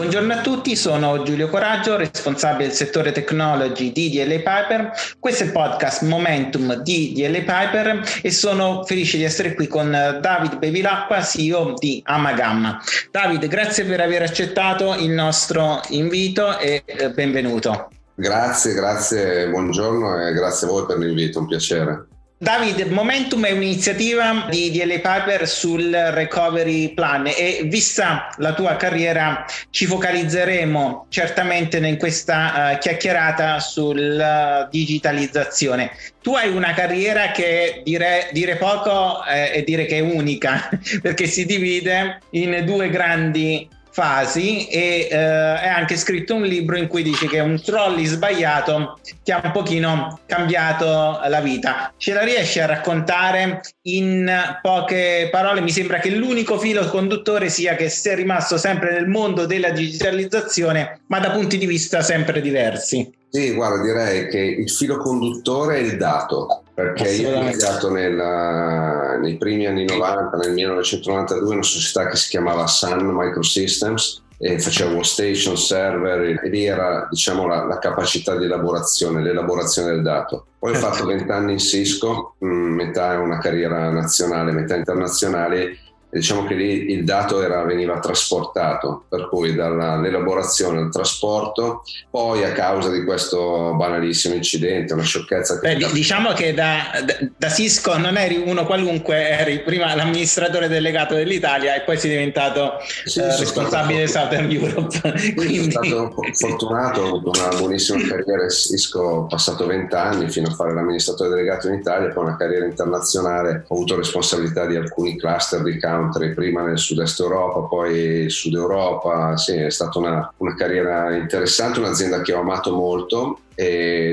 [0.00, 4.92] Buongiorno a tutti, sono Giulio Coraggio, responsabile del settore technology di DLA Piper.
[5.18, 9.90] Questo è il podcast Momentum di DLA Piper e sono felice di essere qui con
[9.90, 12.80] David Bevilacqua, CEO di Amagamma.
[13.10, 17.90] David, grazie per aver accettato il nostro invito e eh, benvenuto.
[18.14, 22.06] Grazie, grazie, buongiorno e grazie a voi per l'invito, un piacere.
[22.42, 29.44] David, Momentum è un'iniziativa di DLA Piper sul recovery plan e vista la tua carriera
[29.68, 35.90] ci focalizzeremo certamente in questa uh, chiacchierata sulla digitalizzazione.
[36.22, 40.66] Tu hai una carriera che dire, dire poco eh, è dire che è unica
[41.02, 46.86] perché si divide in due grandi fasi e eh, è anche scritto un libro in
[46.86, 51.92] cui dice che un trolley sbagliato ti ha un pochino cambiato la vita.
[51.96, 54.30] Ce la riesci a raccontare in
[54.62, 55.60] poche parole?
[55.60, 61.00] Mi sembra che l'unico filo conduttore sia che sei rimasto sempre nel mondo della digitalizzazione,
[61.08, 63.18] ma da punti di vista sempre diversi.
[63.30, 69.18] Sì, guarda, direi che il filo conduttore è il dato, perché io ho iniziato nella,
[69.20, 74.92] nei primi anni 90, nel 1992, una società che si chiamava Sun Microsystems e faceva
[74.92, 80.46] workstation, server e lì era diciamo, la, la, capacità di elaborazione, l'elaborazione del dato.
[80.58, 80.86] Poi certo.
[80.86, 85.76] ho fatto 20 anni in Cisco, mm, metà una carriera nazionale, metà internazionale
[86.10, 92.52] diciamo che lì il dato era, veniva trasportato, per cui dall'elaborazione al trasporto, poi a
[92.52, 95.60] causa di questo banalissimo incidente, una sciocchezza.
[95.60, 96.90] Che Beh, diciamo che da,
[97.36, 102.72] da, Cisco non eri uno qualunque, eri prima l'amministratore delegato dell'Italia e poi sei diventato
[103.04, 105.00] sì, eh, responsabile di Southern Europe.
[105.34, 105.70] Quindi...
[105.70, 110.48] Sono stato fortunato, ho avuto una buonissima carriera in Cisco, ho passato 20 anni fino
[110.48, 115.16] a fare l'amministratore delegato in Italia, poi una carriera internazionale, ho avuto responsabilità di alcuni
[115.16, 119.36] cluster di campo country, prima nel sud-est Europa, poi sud Europa.
[119.36, 123.40] Sì, è stata una, una carriera interessante, un'azienda che ho amato molto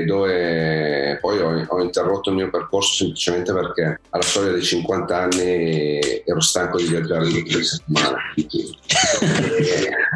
[0.06, 6.22] dove poi ho, ho, interrotto il mio percorso semplicemente perché alla soglia dei 50 anni
[6.24, 8.16] ero stanco di viaggiare tutte le settimane.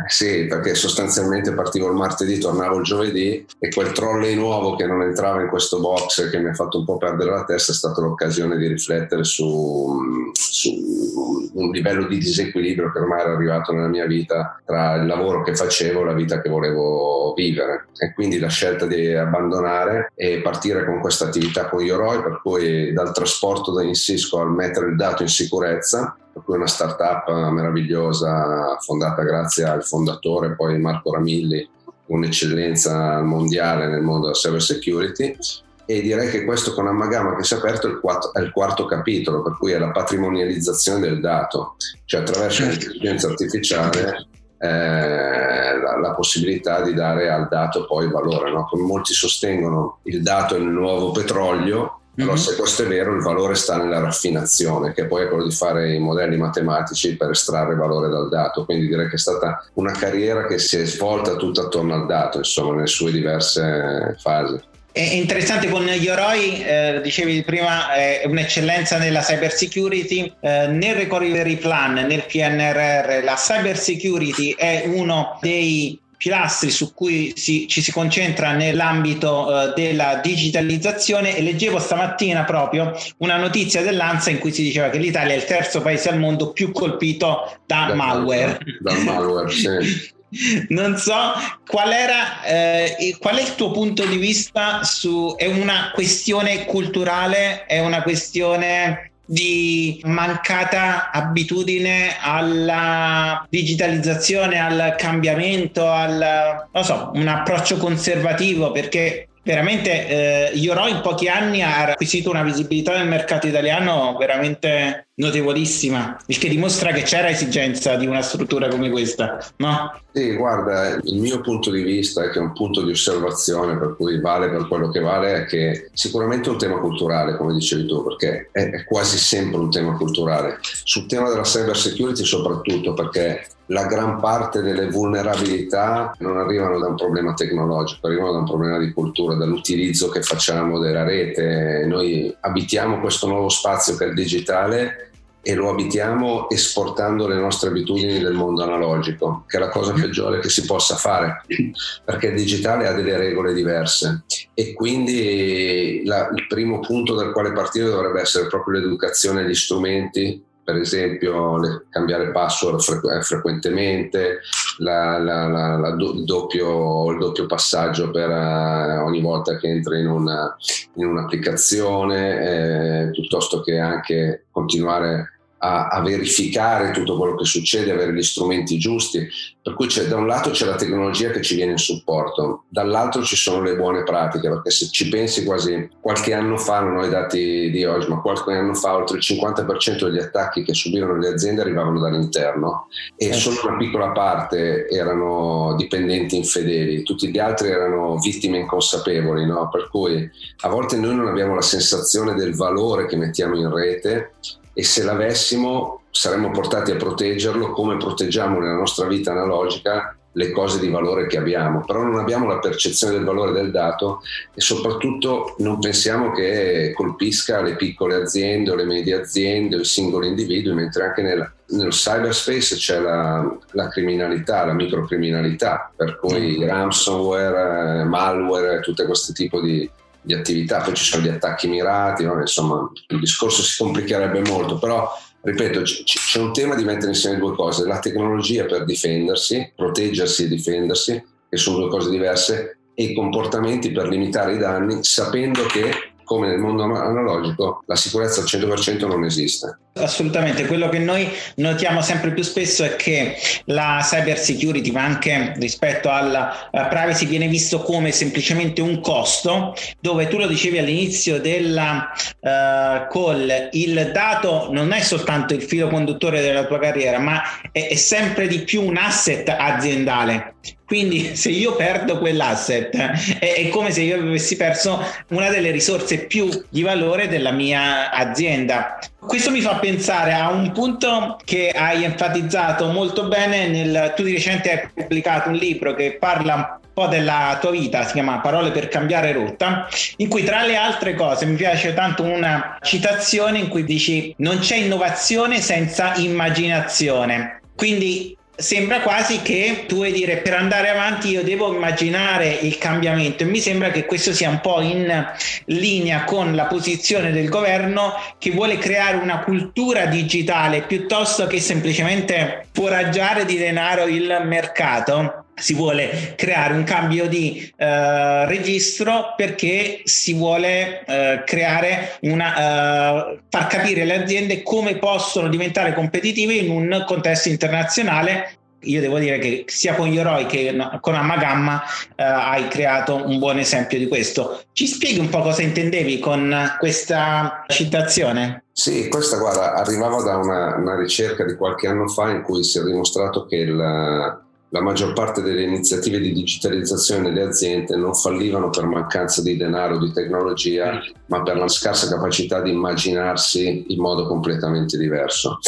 [0.09, 5.03] sì, perché sostanzialmente partivo il martedì, tornavo il giovedì e quel trolley nuovo che non
[5.03, 8.00] entrava in questo box che mi ha fatto un po' perdere la testa è stata
[8.00, 14.06] l'occasione di riflettere su, su un livello di disequilibrio che ormai era arrivato nella mia
[14.06, 17.88] vita tra il lavoro che facevo e la vita che volevo vivere.
[17.98, 22.93] E quindi la scelta di abbandonare e partire con questa attività con Yoroi, per cui
[22.93, 28.77] dal trasporto da Insisco al mettere il dato in sicurezza, per cui una startup meravigliosa
[28.81, 31.69] fondata grazie al fondatore, poi Marco Ramilli,
[32.06, 35.37] un'eccellenza mondiale nel mondo della cyber security
[35.84, 38.53] e direi che questo con Amalgama che si è aperto è il, quarto, è il
[38.53, 42.78] quarto capitolo, per cui è la patrimonializzazione del dato, cioè attraverso certo.
[42.78, 44.27] l'intelligenza artificiale
[44.62, 48.53] eh, la, la, possibilità di dare al dato poi valore.
[48.53, 48.65] No?
[48.71, 52.37] Come molti sostengono, il dato è il nuovo petrolio, però mm-hmm.
[52.37, 55.93] se questo è vero il valore sta nella raffinazione, che poi è quello di fare
[55.93, 58.65] i modelli matematici per estrarre valore dal dato.
[58.65, 62.39] Quindi direi che è stata una carriera che si è svolta tutta attorno al dato,
[62.39, 64.61] insomma, nelle sue diverse fasi.
[64.92, 70.30] È interessante con Yoroi, eh, dicevi prima, è un'eccellenza nella cyber security.
[70.38, 77.32] Eh, nel recovery plan, nel PNRR, la cyber security è uno dei pilastri su cui
[77.36, 84.30] si, ci si concentra nell'ambito eh, della digitalizzazione e leggevo stamattina proprio una notizia dell'ANSA
[84.30, 87.86] in cui si diceva che l'Italia è il terzo paese al mondo più colpito da,
[87.88, 88.59] da malware.
[88.78, 90.10] Da malware, sì.
[90.69, 91.32] non so
[91.66, 97.66] qual era eh, qual è il tuo punto di vista su è una questione culturale
[97.66, 107.78] è una questione di mancata abitudine alla digitalizzazione, al cambiamento, al non so, un approccio
[107.78, 108.72] conservativo?
[108.72, 115.09] Perché veramente eh, Ioro in pochi anni ha acquisito una visibilità nel mercato italiano veramente
[115.15, 120.01] notevolissima, il che dimostra che c'era esigenza di una struttura come questa, no?
[120.13, 124.21] Sì, guarda, il mio punto di vista, che è un punto di osservazione per cui
[124.21, 128.03] vale per quello che vale, è che sicuramente è un tema culturale, come dicevi tu,
[128.04, 130.59] perché è, quasi sempre un tema culturale.
[130.63, 136.89] Sul tema della cyber security soprattutto, perché la gran parte delle vulnerabilità non arrivano da
[136.89, 141.84] un problema tecnologico, arrivano da un problema di cultura, dall'utilizzo che facciamo della rete.
[141.86, 145.11] Noi abitiamo questo nuovo spazio che è il digitale
[145.42, 150.39] e lo abitiamo esportando le nostre abitudini del mondo analogico, che è la cosa peggiore
[150.39, 151.42] che si possa fare,
[152.04, 154.24] perché il digitale ha delle regole diverse.
[154.54, 160.50] E quindi la, il primo punto dal quale partire dovrebbe essere proprio l'educazione agli strumenti
[160.64, 164.41] per esempio le, cambiare password frequ- eh, frequentemente,
[164.78, 170.09] la, la, la, il, doppio, il, doppio, passaggio per uh, ogni volta che entri in,
[170.09, 170.56] una,
[170.94, 178.14] in un'applicazione, eh, piuttosto che anche continuare a, a, verificare tutto quello che succede, avere
[178.14, 179.28] gli strumenti giusti.
[179.62, 183.36] Per cui da un lato c'è la tecnologia che ci viene in supporto, dall'altro ci
[183.36, 187.09] sono le buone pratiche, perché se ci pensi quasi qualche anno fa, non ho i
[187.09, 191.28] dati di oggi, ma qualche anno fa oltre il 50% degli attacchi che subirono le
[191.28, 193.32] aziende arrivavano dall'interno e eh.
[193.32, 199.68] solo una piccola parte erano dipendenti infedeli, tutti gli altri erano vittime inconsapevoli, no?
[199.68, 200.28] per cui
[200.62, 204.32] a volte noi non abbiamo la sensazione del valore che mettiamo in rete
[204.74, 210.78] e se l'avessimo saremmo portati a proteggerlo come proteggiamo nella nostra vita analogica le cose
[210.78, 214.22] di valore che abbiamo, però non abbiamo la percezione del valore del dato
[214.54, 219.84] e soprattutto non pensiamo che colpisca le piccole aziende o le medie aziende o i
[219.84, 226.64] singoli individui, mentre anche nel, nello cyberspace c'è la, la, criminalità, la microcriminalità, per cui
[226.64, 229.91] ransomware, eh, malware, tutte queste tipi di,
[230.22, 232.41] di attività, poi ci sono gli attacchi mirati, no?
[232.41, 235.10] insomma il discorso si complicherebbe molto, però
[235.42, 240.48] ripeto c'è un tema di mettere insieme due cose, la tecnologia per difendersi, proteggersi e
[240.48, 246.12] difendersi, che sono due cose diverse, e i comportamenti per limitare i danni, sapendo che
[246.24, 249.78] come nel mondo analogico la sicurezza al 100% non esiste.
[249.94, 253.36] Assolutamente, quello che noi notiamo sempre più spesso è che
[253.66, 260.28] la cyber security, ma anche rispetto alla privacy, viene visto come semplicemente un costo, dove
[260.28, 262.49] tu lo dicevi all'inizio della uh,
[263.12, 267.97] call, il dato non è soltanto il filo conduttore della tua carriera, ma è, è
[267.97, 270.54] sempre di più un asset aziendale.
[270.92, 272.95] Quindi se io perdo quell'asset
[273.38, 278.11] è, è, come se io avessi perso una delle risorse più di valore della mia
[278.11, 278.99] azienda.
[279.18, 284.35] Questo mi fa pensare a un punto che hai enfatizzato molto bene nel, tu di
[284.35, 288.71] recente hai pubblicato un libro che parla un po' della tua vita, si chiama Parole
[288.71, 289.88] per cambiare rotta,
[290.19, 294.61] in cui tra le altre cose mi piace tanto una citazione in cui dici non
[294.61, 297.61] c'è innovazione senza immaginazione.
[297.75, 303.43] Quindi sembra quasi che tu vuoi dire per andare avanti io devo immaginare il cambiamento.
[303.43, 305.26] E mi sembra che questo sia un po' in
[305.66, 312.66] linea con la posizione del governo che vuole creare una cultura digitale piuttosto che semplicemente
[312.73, 317.85] foraggiare di denaro il mercato si vuole creare un cambio di uh,
[318.47, 325.94] registro perché si vuole uh, creare una uh, far capire le aziende come possono diventare
[325.94, 331.82] competitive in un contesto internazionale io devo dire che sia con Yoroi che con Amagamma
[332.16, 334.61] eh, hai creato un buon esempio di questo.
[334.73, 338.64] Ci spieghi un po' cosa intendevi con questa citazione?
[338.73, 342.80] Sì, questa guarda, arrivava da una, una ricerca di qualche anno fa in cui si
[342.80, 344.40] è dimostrato che la,
[344.73, 349.99] la maggior parte delle iniziative di digitalizzazione delle aziende non fallivano per mancanza di denaro,
[349.99, 355.59] di tecnologia, ma per la scarsa capacità di immaginarsi in modo completamente diverso.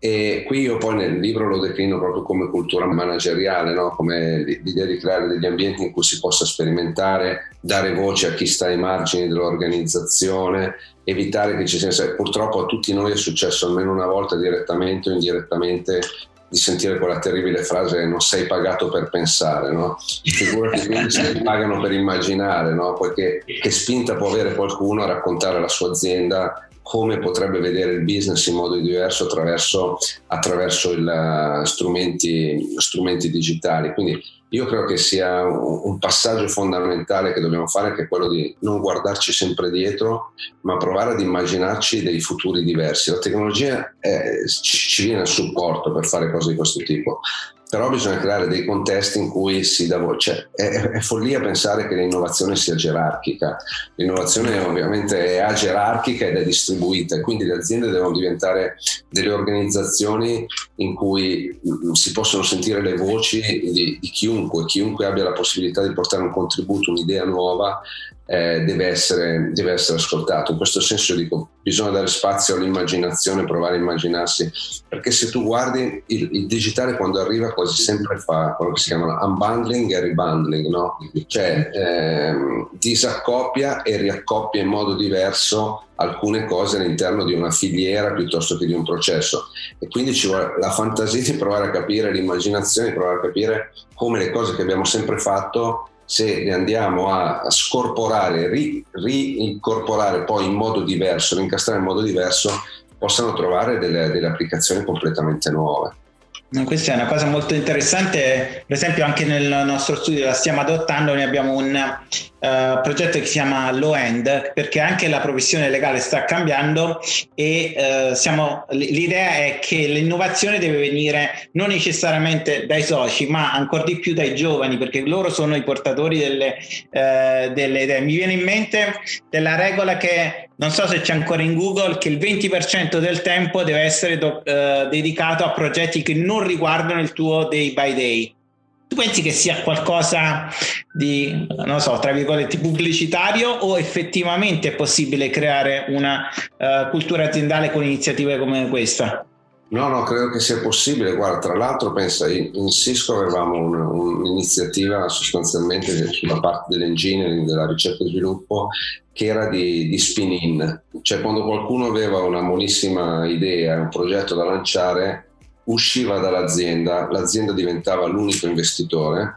[0.00, 3.90] E qui io poi nel libro lo declino proprio come cultura manageriale, no?
[3.90, 8.46] come l'idea di creare degli ambienti in cui si possa sperimentare, dare voce a chi
[8.46, 12.14] sta ai margini dell'organizzazione, evitare che ci sia...
[12.14, 16.00] Purtroppo a tutti noi è successo almeno una volta direttamente o indirettamente
[16.48, 19.98] di sentire quella terribile frase non sei pagato per pensare, no?
[20.22, 22.94] Figurati quindi se ti pagano per immaginare, no?
[22.94, 28.00] Poiché che spinta può avere qualcuno a raccontare alla sua azienda come potrebbe vedere il
[28.00, 33.92] business in modo diverso attraverso, attraverso il, uh, strumenti, strumenti digitali.
[33.92, 34.18] Quindi
[34.50, 38.80] io credo che sia un passaggio fondamentale che dobbiamo fare, che è quello di non
[38.80, 43.10] guardarci sempre dietro, ma provare ad immaginarci dei futuri diversi.
[43.10, 47.20] La tecnologia è, ci viene a supporto per fare cose di questo tipo
[47.68, 50.48] però bisogna creare dei contesti in cui si dà voce.
[50.54, 53.56] Cioè, è, è, follia pensare che l'innovazione sia gerarchica.
[53.96, 58.76] L'innovazione ovviamente è agerarchica ed è distribuita quindi le aziende devono diventare
[59.10, 60.46] delle organizzazioni
[60.76, 65.86] in cui mm, si possono sentire le voci di, di chiunque, chiunque abbia la possibilità
[65.86, 67.80] di portare un contributo, un'idea nuova
[68.30, 70.52] eh, deve, essere, deve, essere, ascoltato.
[70.52, 74.52] In questo senso dico, bisogna dare spazio all'immaginazione, provare a immaginarsi,
[74.86, 78.88] perché se tu guardi il, il digitale quando arriva quasi sempre fa quello che si
[78.88, 80.98] chiama unbundling e rebundling, no?
[81.26, 88.58] cioè eh, disaccoppia e riaccoppia in modo diverso alcune cose all'interno di una filiera piuttosto
[88.58, 89.46] che di un processo
[89.78, 93.72] e quindi ci vuole la fantasia di provare a capire, l'immaginazione di provare a capire
[93.94, 100.46] come le cose che abbiamo sempre fatto se le andiamo a scorporare, ri, reincorporare poi
[100.46, 102.50] in modo diverso, rincastrare in modo diverso,
[102.96, 105.92] possano trovare delle, delle applicazioni completamente nuove.
[106.64, 111.12] Questa è una cosa molto interessante, per esempio anche nel nostro studio la stiamo adottando,
[111.12, 111.78] noi abbiamo un
[112.40, 117.00] uh, progetto che si chiama Low End perché anche la professione legale sta cambiando
[117.34, 117.74] e
[118.10, 123.98] uh, siamo, l'idea è che l'innovazione deve venire non necessariamente dai soci ma ancora di
[123.98, 126.56] più dai giovani perché loro sono i portatori delle,
[126.90, 128.00] uh, delle idee.
[128.00, 128.94] Mi viene in mente
[129.28, 133.62] della regola che non so se c'è ancora in Google che il 20% del tempo
[133.62, 138.36] deve essere do, dedicato a progetti che non riguardano il tuo day by day.
[138.88, 140.48] Tu pensi che sia qualcosa
[140.92, 147.70] di, non so, tra virgolette, pubblicitario o effettivamente è possibile creare una uh, cultura aziendale
[147.70, 149.26] con iniziative come questa?
[149.70, 151.14] No, no, credo che sia possibile.
[151.14, 158.02] Guarda, tra l'altro, pensa, in, Cisco avevamo un, un'iniziativa sostanzialmente sulla parte dell'engineering, della ricerca
[158.02, 158.68] e sviluppo,
[159.12, 160.80] che era di, di spin-in.
[161.02, 165.27] Cioè, quando qualcuno aveva una buonissima idea, un progetto da lanciare,
[165.68, 169.36] usciva dall'azienda, l'azienda diventava l'unico investitore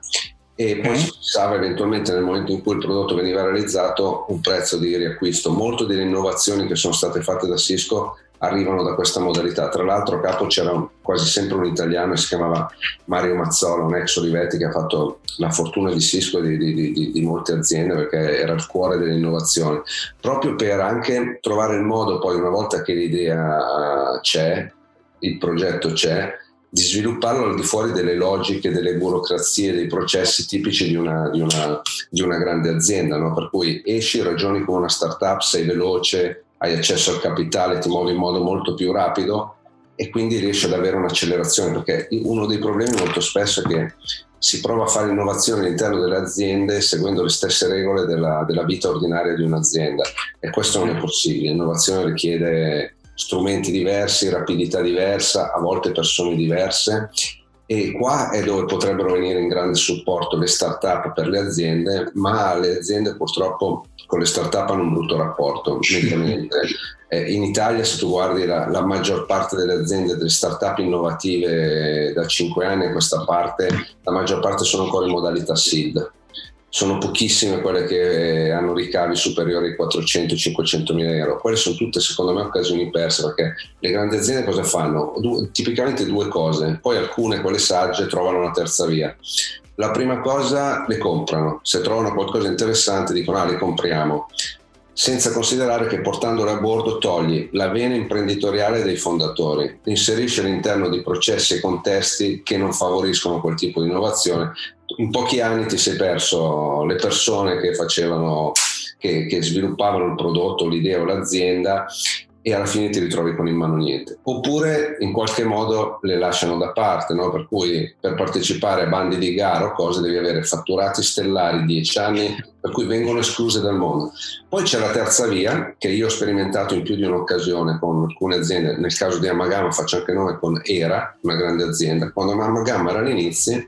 [0.55, 4.77] e poi si fissava eventualmente nel momento in cui il prodotto veniva realizzato un prezzo
[4.77, 5.51] di riacquisto.
[5.51, 9.69] Molte delle innovazioni che sono state fatte da Cisco arrivano da questa modalità.
[9.69, 12.69] Tra l'altro a capo c'era un, quasi sempre un italiano che si chiamava
[13.05, 16.73] Mario Mazzola, un ex Olivetti che ha fatto la fortuna di Cisco e di, di,
[16.73, 19.81] di, di, molte aziende perché era il cuore dell'innovazione,
[20.19, 24.71] proprio per anche trovare il modo poi una volta che l'idea c'è,
[25.21, 26.31] il progetto c'è,
[26.73, 31.41] di svilupparlo al di fuori delle logiche, delle burocrazie, dei processi tipici di una, di
[31.41, 33.33] una, di una grande azienda, no?
[33.33, 38.11] per cui esci, ragioni come una startup, sei veloce, hai accesso al capitale, ti muovi
[38.11, 39.55] in modo molto più rapido
[39.95, 43.93] e quindi riesci ad avere un'accelerazione, perché uno dei problemi molto spesso è che
[44.37, 48.89] si prova a fare innovazione all'interno delle aziende seguendo le stesse regole della, della vita
[48.89, 50.03] ordinaria di un'azienda
[50.39, 57.11] e questo non è possibile, l'innovazione richiede strumenti diversi, rapidità diversa, a volte persone diverse.
[57.67, 62.57] E qua è dove potrebbero venire in grande supporto le start-up per le aziende, ma
[62.57, 65.79] le aziende purtroppo con le start-up hanno un brutto rapporto.
[67.13, 72.11] Eh, in Italia, se tu guardi la, la, maggior parte delle aziende, delle start-up innovative
[72.13, 73.67] da 5 anni a questa parte,
[74.01, 76.11] la maggior parte sono ancora in modalità SID
[76.73, 81.37] sono pochissime quelle che hanno ricavi superiori ai 400-500 mila euro.
[81.37, 85.13] Quelle sono tutte secondo me occasioni perse perché le grandi aziende cosa fanno?
[85.17, 89.13] Du- tipicamente due cose, poi alcune, quelle sagge, trovano una terza via.
[89.75, 94.27] La prima cosa le comprano, se trovano qualcosa interessante dicono ah le compriamo,
[94.93, 101.01] senza considerare che portandole a bordo togli la vena imprenditoriale dei fondatori, inserisci all'interno di
[101.01, 104.53] processi e contesti che non favoriscono quel tipo di innovazione
[104.97, 108.51] in pochi anni ti sei perso le persone che facevano,
[108.97, 111.85] che, che sviluppavano il prodotto, l'idea o l'azienda
[112.43, 114.17] e alla fine ti ritrovi con in mano niente.
[114.23, 117.29] Oppure in qualche modo le lasciano da parte, no?
[117.29, 121.97] per cui per partecipare a bandi di gara o cose devi avere fatturati stellari 10
[121.99, 124.11] anni, per cui vengono escluse dal mondo.
[124.49, 128.37] Poi c'è la terza via, che io ho sperimentato in più di un'occasione con alcune
[128.37, 132.11] aziende, nel caso di Amagama faccio anche noi con ERA, una grande azienda.
[132.11, 133.67] Quando Amagama era all'inizio,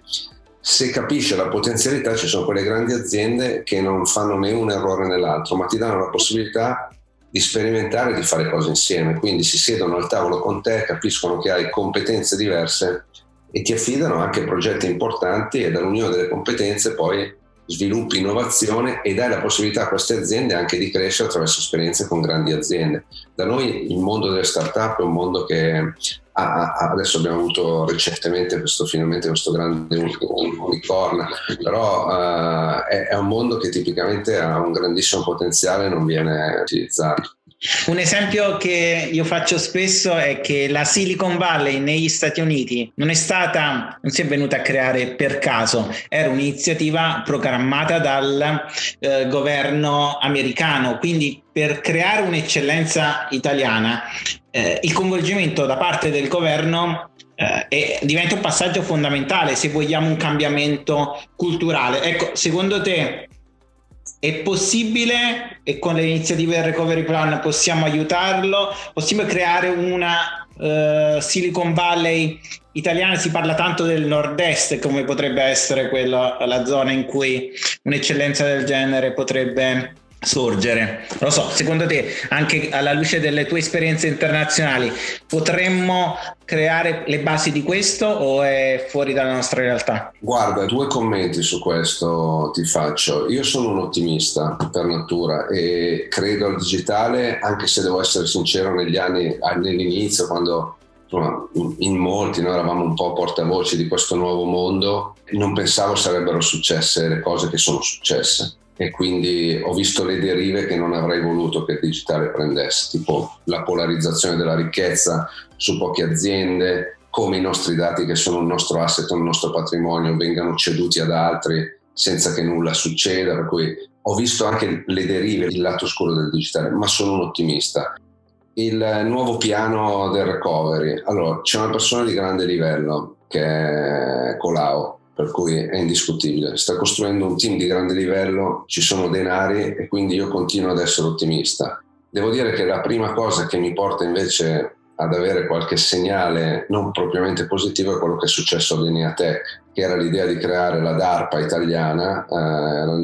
[0.65, 5.07] se capisce la potenzialità ci sono quelle grandi aziende che non fanno né un errore
[5.07, 6.87] né l'altro, ma ti danno la possibilità
[7.29, 9.19] di sperimentare e di fare cose insieme.
[9.19, 13.07] Quindi si siedono al tavolo con te, capiscono che hai competenze diverse
[13.51, 17.29] e ti affidano anche progetti importanti e dall'unione delle competenze poi
[17.65, 22.21] sviluppi innovazione e dai la possibilità a queste aziende anche di crescere attraverso esperienze con
[22.21, 23.05] grandi aziende.
[23.33, 25.93] Da noi il mondo delle start-up è un mondo che
[26.33, 31.27] ha, adesso abbiamo avuto recentemente questo, finalmente questo grande unicorn,
[31.61, 36.57] però uh, è, è un mondo che tipicamente ha un grandissimo potenziale e non viene
[36.61, 37.37] utilizzato.
[37.85, 43.09] Un esempio che io faccio spesso è che la Silicon Valley negli Stati Uniti non
[43.09, 48.65] è stata, non si è venuta a creare per caso, era un'iniziativa programmata dal
[48.99, 54.03] eh, governo americano, quindi per creare un'eccellenza italiana
[54.51, 60.17] eh, il coinvolgimento da parte del governo eh, diventa un passaggio fondamentale se vogliamo un
[60.17, 62.01] cambiamento culturale.
[62.01, 63.29] Ecco, secondo te
[64.19, 68.73] è possibile e con le iniziative del recovery plan possiamo aiutarlo?
[68.93, 72.39] Possiamo creare una uh, Silicon Valley
[72.73, 73.15] italiana?
[73.15, 77.51] Si parla tanto del nord-est come potrebbe essere quella, la zona in cui
[77.83, 81.05] un'eccellenza del genere potrebbe sorgere.
[81.19, 84.91] Lo so, secondo te, anche alla luce delle tue esperienze internazionali,
[85.27, 86.15] potremmo
[86.45, 90.11] creare le basi di questo o è fuori dalla nostra realtà?
[90.19, 93.29] Guarda, due commenti su questo ti faccio.
[93.29, 98.73] Io sono un ottimista per natura e credo al digitale, anche se devo essere sincero,
[98.73, 100.77] negli anni, all'inizio, quando
[101.77, 107.07] in molti noi eravamo un po' portavoci di questo nuovo mondo, non pensavo sarebbero successe
[107.07, 111.63] le cose che sono successe e quindi ho visto le derive che non avrei voluto
[111.63, 117.75] che il digitale prendesse, tipo la polarizzazione della ricchezza su poche aziende, come i nostri
[117.75, 122.41] dati che sono il nostro asset, il nostro patrimonio vengano ceduti ad altri senza che
[122.41, 126.87] nulla succeda, per cui ho visto anche le derive, il lato oscuro del digitale, ma
[126.87, 127.93] sono un ottimista.
[128.55, 134.97] Il nuovo piano del recovery, allora c'è una persona di grande livello che è Colau,
[135.13, 136.57] per cui è indiscutibile.
[136.57, 140.79] Sta costruendo un team di grande livello, ci sono denari e quindi io continuo ad
[140.79, 141.81] essere ottimista.
[142.09, 146.91] Devo dire che la prima cosa che mi porta invece ad avere qualche segnale non
[146.91, 150.93] propriamente positivo è quello che è successo all'Enea Tech, che era l'idea di creare la
[150.93, 153.03] DARPA italiana, eh,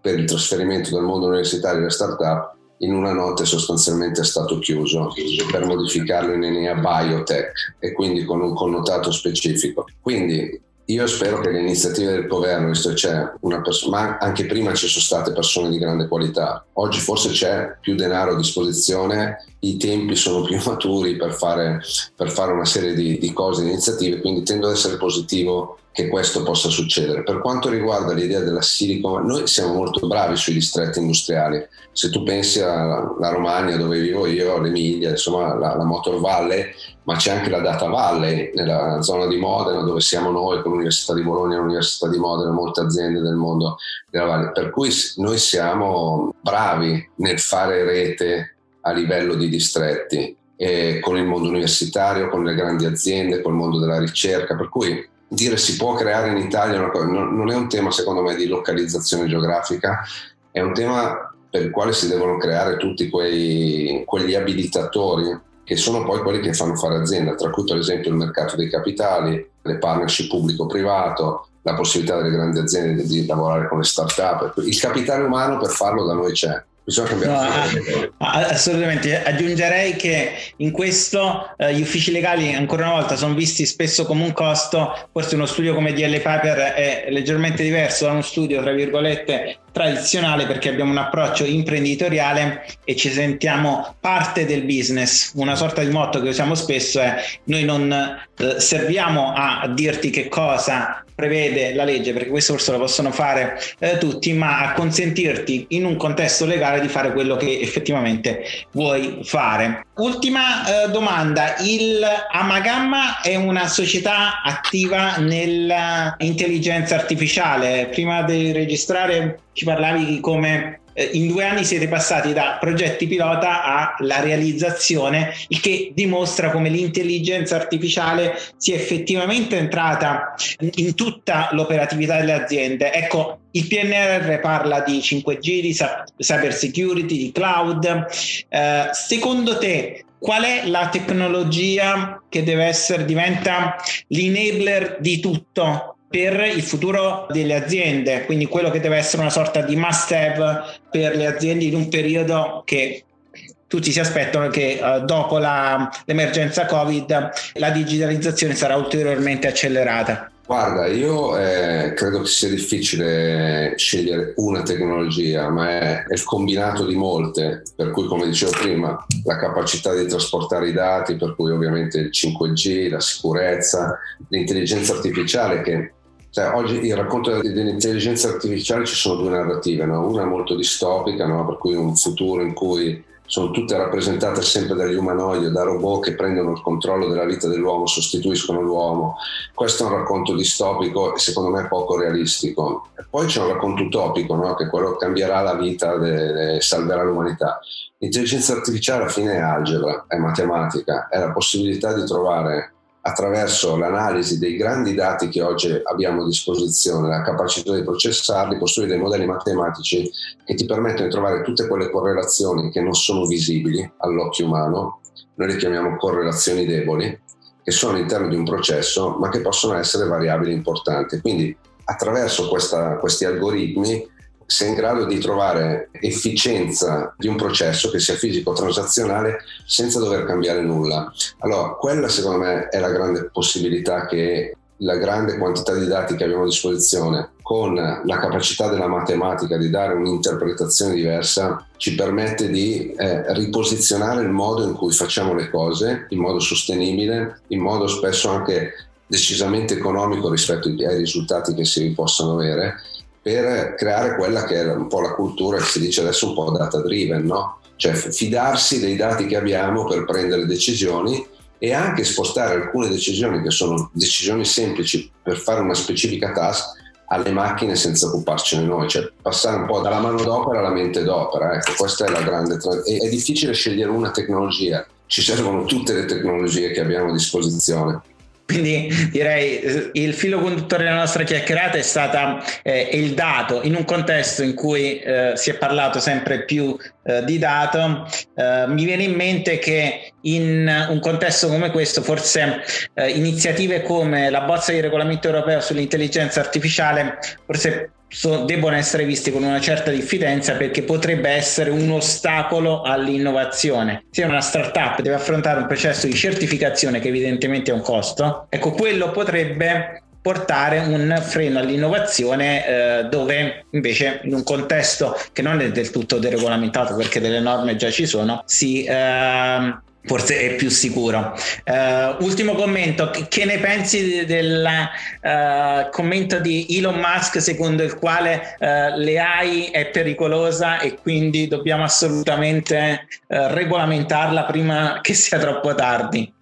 [0.00, 4.58] per il trasferimento del mondo universitario e le start-up, in una notte sostanzialmente è stato
[4.58, 5.12] chiuso
[5.50, 9.84] per modificarlo in Enea Biotech e quindi con un connotato specifico.
[10.00, 14.46] Quindi io spero che le iniziative del governo, visto che c'è una persona, ma anche
[14.46, 19.44] prima ci sono state persone di grande qualità, oggi forse c'è più denaro a disposizione,
[19.60, 21.80] i tempi sono più maturi per fare,
[22.16, 26.08] per fare una serie di, di cose, di iniziative, quindi tendo ad essere positivo che
[26.08, 27.22] questo possa succedere.
[27.22, 31.66] Per quanto riguarda l'idea della Silicon, noi siamo molto bravi sui distretti industriali.
[31.92, 36.64] Se tu pensi alla Romagna dove vivo io, l'Emilia, insomma la, la Motor Valley,
[37.04, 41.14] ma c'è anche la Data Valley nella zona di Modena dove siamo noi con l'Università
[41.14, 43.76] di Bologna, l'Università di Modena, molte aziende del mondo
[44.10, 44.52] della Valle.
[44.52, 50.36] Per cui noi siamo bravi nel fare rete a livello di distretti
[51.00, 55.08] con il mondo universitario, con le grandi aziende, con il mondo della ricerca, per cui
[55.32, 60.02] dire si può creare in Italia non è un tema secondo me di localizzazione geografica,
[60.50, 66.04] è un tema per il quale si devono creare tutti quei, quegli abilitatori che sono
[66.04, 69.78] poi quelli che fanno fare azienda, tra cui per esempio il mercato dei capitali, le
[69.78, 74.52] partnership pubblico-privato, la possibilità delle grandi aziende di lavorare con le start-up.
[74.56, 76.60] Il capitale umano per farlo da noi c'è.
[76.90, 83.64] No, assolutamente, aggiungerei che in questo eh, gli uffici legali ancora una volta sono visti
[83.64, 88.22] spesso come un costo, forse uno studio come DL Piper è leggermente diverso da uno
[88.22, 95.32] studio, tra virgolette, tradizionale perché abbiamo un approccio imprenditoriale e ci sentiamo parte del business.
[95.34, 100.28] Una sorta di motto che usiamo spesso è noi non eh, serviamo a dirti che
[100.28, 105.66] cosa prevede la legge, perché questo forse lo possono fare eh, tutti, ma a consentirti
[105.70, 109.84] in un contesto legale di fare quello che effettivamente vuoi fare.
[109.96, 112.00] Ultima eh, domanda, il
[112.32, 117.88] Amagamma è una società attiva nell'intelligenza artificiale.
[117.90, 120.79] Prima di registrare ci parlavi di come
[121.12, 127.56] in due anni siete passati da progetti pilota alla realizzazione, il che dimostra come l'intelligenza
[127.56, 130.34] artificiale sia effettivamente entrata
[130.76, 132.92] in tutta l'operatività delle aziende.
[132.92, 135.76] Ecco, il PNR parla di 5G, di
[136.18, 138.06] cyber security, di cloud.
[138.48, 143.76] Eh, secondo te, qual è la tecnologia che deve essere, diventa
[144.08, 149.62] l'enabler di tutto per il futuro delle aziende, quindi quello che deve essere una sorta
[149.62, 153.04] di must have per le aziende in un periodo che
[153.68, 160.32] tutti si aspettano che uh, dopo la, l'emergenza Covid la digitalizzazione sarà ulteriormente accelerata.
[160.44, 166.84] Guarda, io eh, credo che sia difficile scegliere una tecnologia, ma è, è, il combinato
[166.86, 171.52] di molte, per cui come dicevo prima, la capacità di trasportare i dati, per cui
[171.52, 173.96] ovviamente il 5G, la sicurezza,
[174.30, 175.92] l'intelligenza artificiale che
[176.30, 180.06] cioè, oggi il racconto dell'intelligenza artificiale ci sono due narrative, no?
[180.06, 181.44] una molto distopica, no?
[181.44, 186.04] per cui un futuro in cui sono tutte rappresentate sempre dagli umanoidi o da robot
[186.04, 189.16] che prendono il controllo della vita dell'uomo, sostituiscono l'uomo.
[189.54, 192.88] Questo è un racconto distopico e secondo me poco realistico.
[192.96, 194.54] E poi c'è un racconto utopico, no?
[194.54, 197.60] che quello cambierà la vita e salverà l'umanità.
[197.98, 204.38] L'intelligenza artificiale alla fine è algebra, è matematica, è la possibilità di trovare attraverso l'analisi
[204.38, 209.26] dei grandi dati che oggi abbiamo a disposizione, la capacità di processarli, costruire dei modelli
[209.26, 210.10] matematici
[210.44, 215.00] che ti permettono di trovare tutte quelle correlazioni che non sono visibili all'occhio umano,
[215.34, 217.18] noi le chiamiamo correlazioni deboli,
[217.62, 221.20] che sono all'interno di un processo ma che possono essere variabili importanti.
[221.20, 224.06] Quindi attraverso questa, questi algoritmi
[224.50, 230.24] sia in grado di trovare efficienza di un processo che sia fisico transazionale senza dover
[230.24, 231.12] cambiare nulla.
[231.38, 236.24] Allora, quella secondo me è la grande possibilità che la grande quantità di dati che
[236.24, 242.92] abbiamo a disposizione con la capacità della matematica di dare un'interpretazione diversa ci permette di
[242.92, 248.30] eh, riposizionare il modo in cui facciamo le cose in modo sostenibile, in modo spesso
[248.30, 248.72] anche
[249.06, 252.76] decisamente economico rispetto ai risultati che si possono avere
[253.22, 256.50] per creare quella che è un po' la cultura che si dice adesso un po'
[256.50, 257.58] data driven, no?
[257.76, 261.26] Cioè fidarsi dei dati che abbiamo per prendere decisioni
[261.58, 266.78] e anche spostare alcune decisioni che sono decisioni semplici per fare una specifica task
[267.12, 271.54] alle macchine senza occuparcene noi, cioè passare un po' dalla mano d'opera alla mente d'opera.
[271.54, 272.56] Ecco, questa è la grande.
[272.56, 278.00] Tra- è difficile scegliere una tecnologia, ci servono tutte le tecnologie che abbiamo a disposizione.
[278.50, 283.76] Quindi direi eh, il filo conduttore della nostra chiacchierata è stata eh, il dato in
[283.76, 288.06] un contesto in cui eh, si è parlato sempre più eh, di dato.
[288.34, 292.62] Eh, mi viene in mente che in un contesto come questo forse
[292.94, 299.30] eh, iniziative come la bozza di regolamento europeo sull'intelligenza artificiale forse so, debbono essere visti
[299.30, 304.04] con una certa diffidenza perché potrebbe essere un ostacolo all'innovazione.
[304.10, 308.72] Se una startup deve affrontare un processo di certificazione che evidentemente è un costo, ecco
[308.72, 315.70] quello potrebbe portare un freno all'innovazione eh, dove invece in un contesto che non è
[315.70, 321.34] del tutto deregolamentato perché delle norme già ci sono si eh, forse è più sicuro.
[321.64, 324.66] Uh, ultimo commento, che ne pensi del
[325.22, 328.64] uh, commento di Elon Musk secondo il quale uh,
[328.96, 336.32] l'AI è pericolosa e quindi dobbiamo assolutamente regolamentarla prima che sia troppo tardi?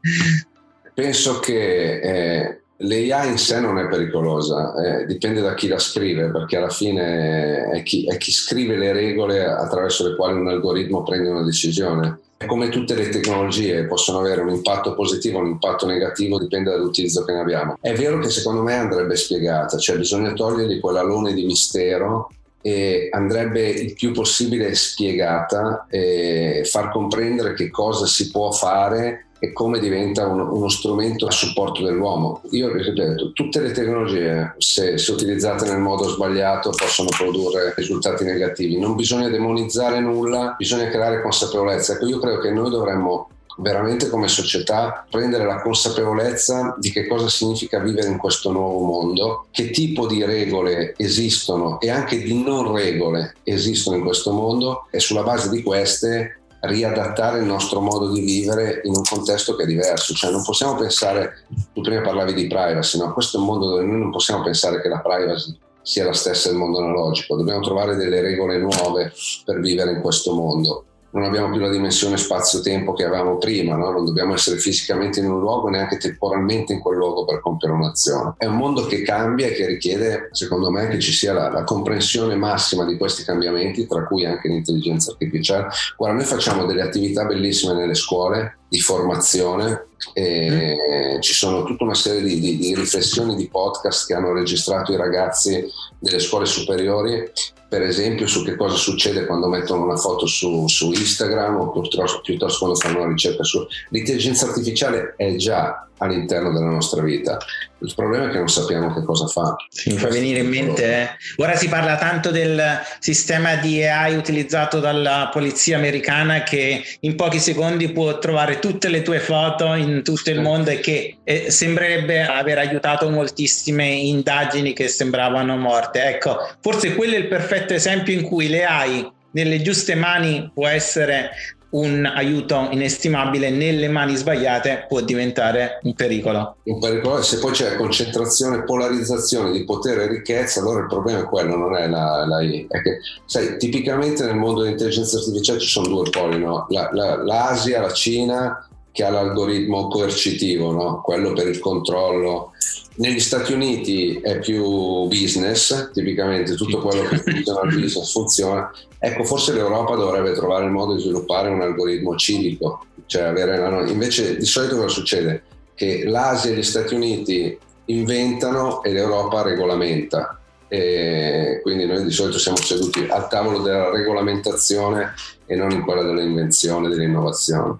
[0.94, 6.30] Penso che eh, l'AI in sé non è pericolosa, eh, dipende da chi la scrive,
[6.30, 11.02] perché alla fine è chi, è chi scrive le regole attraverso le quali un algoritmo
[11.02, 15.86] prende una decisione come tutte le tecnologie possono avere un impatto positivo o un impatto
[15.86, 17.76] negativo, dipende dall'utilizzo che ne abbiamo.
[17.80, 23.68] È vero che secondo me andrebbe spiegata, cioè bisogna togliergli quell'alone di mistero e andrebbe
[23.68, 30.26] il più possibile spiegata e far comprendere che cosa si può fare e come diventa
[30.26, 32.42] uno, uno, strumento a supporto dell'uomo.
[32.50, 38.78] Io ripeto, tutte le tecnologie, se, se, utilizzate nel modo sbagliato, possono produrre risultati negativi.
[38.78, 41.94] Non bisogna demonizzare nulla, bisogna creare consapevolezza.
[41.94, 47.28] Ecco, io credo che noi dovremmo veramente come società prendere la consapevolezza di che cosa
[47.28, 52.72] significa vivere in questo nuovo mondo, che tipo di regole esistono e anche di non
[52.72, 58.20] regole esistono in questo mondo e sulla base di queste riadattare il nostro modo di
[58.20, 62.46] vivere in un contesto che è diverso, cioè non possiamo pensare, tu prima parlavi di
[62.46, 63.12] privacy, no?
[63.12, 66.48] questo è un mondo dove noi non possiamo pensare che la privacy sia la stessa
[66.48, 69.12] del mondo analogico, dobbiamo trovare delle regole nuove
[69.44, 70.84] per vivere in questo mondo
[71.18, 73.90] non abbiamo più la dimensione spazio-tempo che avevamo prima, no?
[73.90, 78.34] non dobbiamo essere fisicamente in un luogo neanche temporalmente in quel luogo per compiere un'azione.
[78.38, 81.64] È un mondo che cambia e che richiede, secondo me, che ci sia la, la
[81.64, 85.68] comprensione massima di questi cambiamenti, tra cui anche l'intelligenza artificiale.
[85.96, 89.86] Guarda, noi facciamo delle attività bellissime nelle scuole di formazione
[90.18, 91.20] mm.
[91.20, 94.96] ci sono tutta una serie di, di, di riflessioni, di podcast che hanno registrato i
[94.96, 95.66] ragazzi
[95.98, 97.30] delle scuole superiori
[97.68, 102.20] per esempio su che cosa succede quando mettono una foto su, su Instagram o piuttosto,
[102.22, 103.64] piuttosto, quando fanno una ricerca su...
[103.90, 107.38] L'intelligenza artificiale è già all'interno della nostra vita.
[107.80, 109.54] Il problema è che non sappiamo che cosa fa.
[109.68, 111.08] Sì, mi fa venire in mente, eh.
[111.36, 112.60] ora si parla tanto del
[112.98, 119.02] sistema di AI utilizzato dalla polizia americana che in pochi secondi può trovare tutte le
[119.02, 124.88] tue foto in tutto il mondo e che eh, sembrerebbe aver aiutato moltissime indagini che
[124.88, 126.02] sembravano morte.
[126.02, 130.66] Ecco, forse quello è il perfetto esempio in cui le AI nelle giuste mani può
[130.66, 131.30] essere
[131.70, 136.56] un aiuto inestimabile nelle mani sbagliate può diventare un pericolo.
[136.62, 141.24] Un pericolo, se poi c'è concentrazione, polarizzazione di potere e ricchezza, allora il problema è
[141.24, 145.88] quello, non è la, la è che, sai, tipicamente nel mondo dell'intelligenza artificiale ci sono
[145.88, 146.66] due poli, no?
[146.70, 151.02] la, la, l'Asia, la Cina, che ha l'algoritmo coercitivo, no?
[151.02, 152.52] quello per il controllo.
[152.98, 159.24] Negli Stati Uniti è più business, tipicamente tutto quello che funziona al business funziona, Ecco,
[159.24, 164.44] forse l'Europa dovrebbe trovare il modo di sviluppare un algoritmo civico, cioè avere invece di
[164.44, 165.42] solito cosa succede?
[165.74, 167.56] Che l'Asia e gli Stati Uniti
[167.86, 170.40] inventano e l'Europa regolamenta.
[170.66, 175.14] E quindi noi di solito siamo seduti al tavolo della regolamentazione
[175.46, 177.76] e non in quella dell'invenzione, dell'innovazione.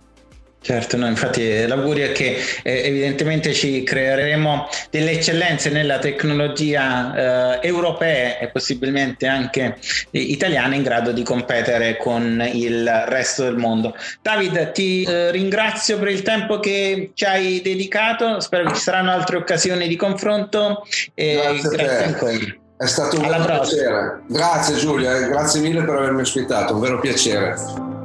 [0.69, 7.67] Certo, no, infatti l'augurio è che eh, evidentemente ci creeremo delle eccellenze nella tecnologia eh,
[7.67, 9.79] europee e possibilmente anche
[10.11, 13.97] italiane in grado di competere con il resto del mondo.
[14.21, 19.11] David, ti eh, ringrazio per il tempo che ci hai dedicato, spero che ci saranno
[19.11, 22.33] altre occasioni di confronto e grazie, grazie ancora.
[22.77, 24.21] È stato un Alla piacere.
[24.27, 27.98] Grazie Giulia, grazie mille per avermi ospitato, un vero piacere.